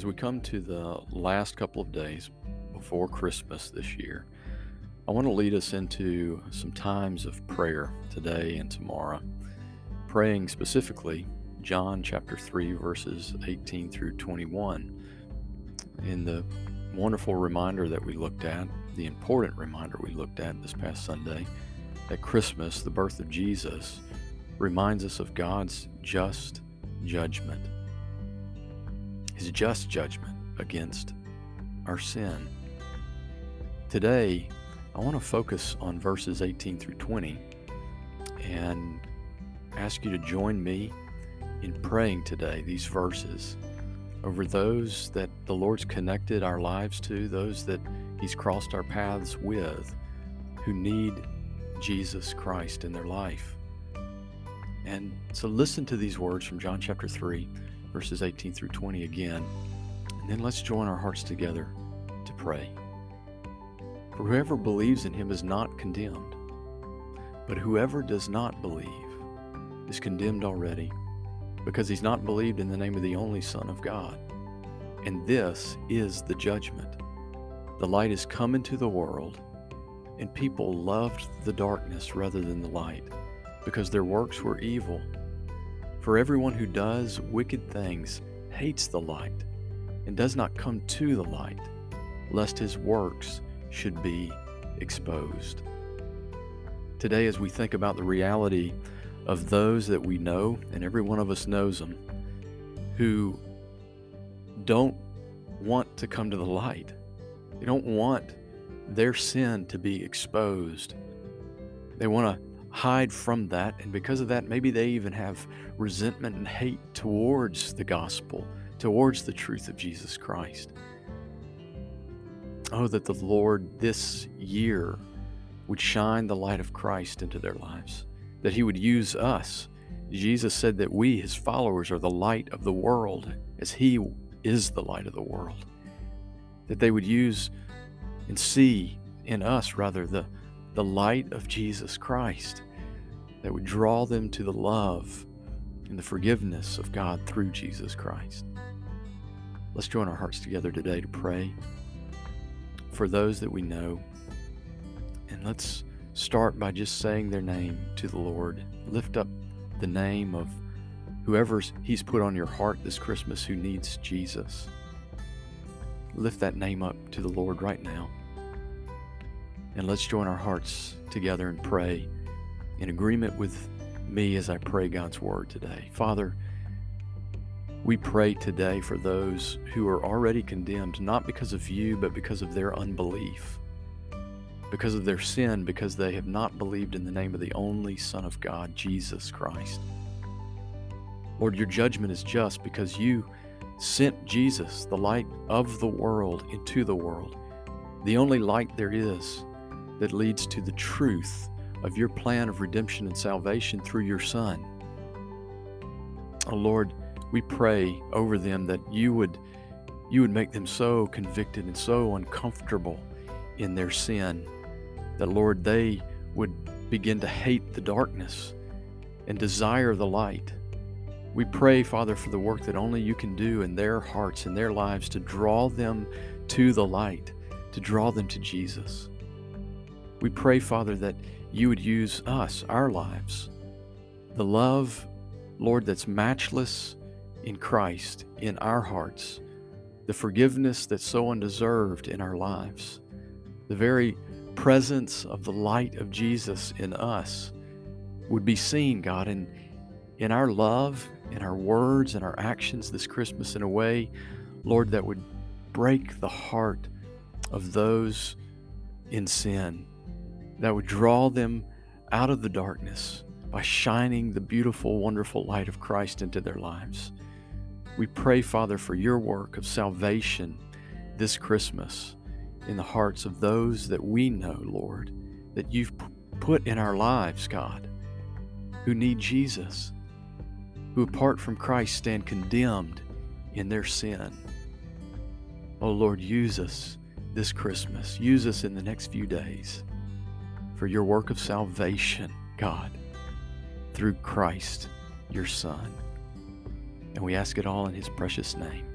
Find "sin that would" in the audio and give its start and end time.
259.26-260.86